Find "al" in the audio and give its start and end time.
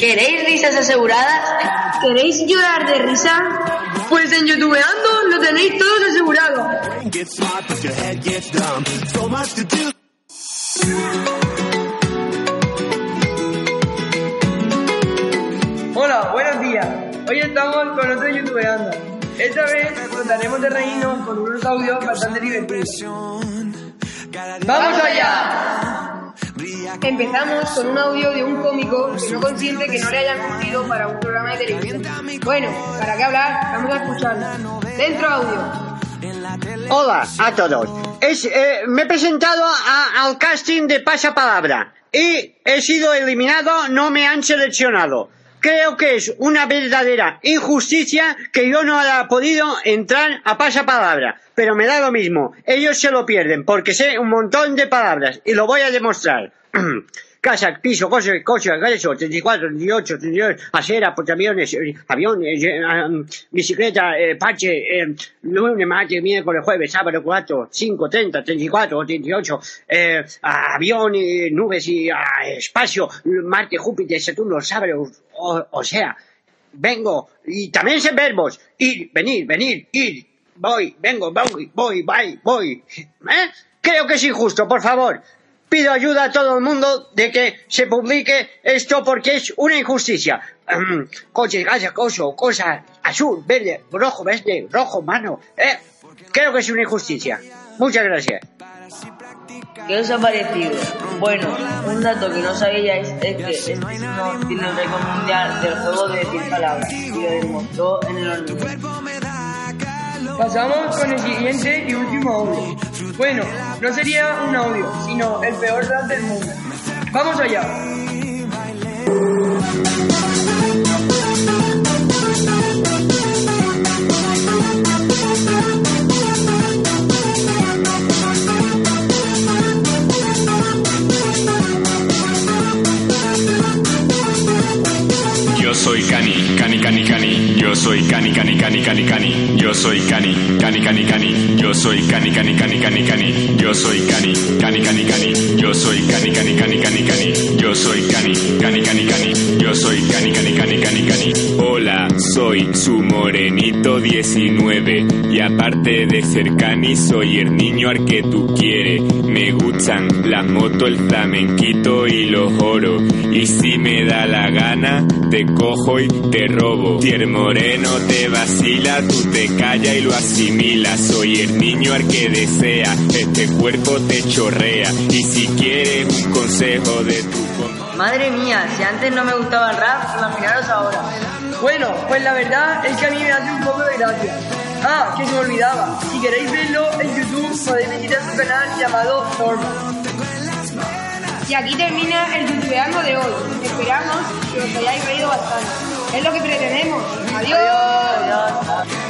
40.18-40.36, 157.88-158.04, 171.94-172.06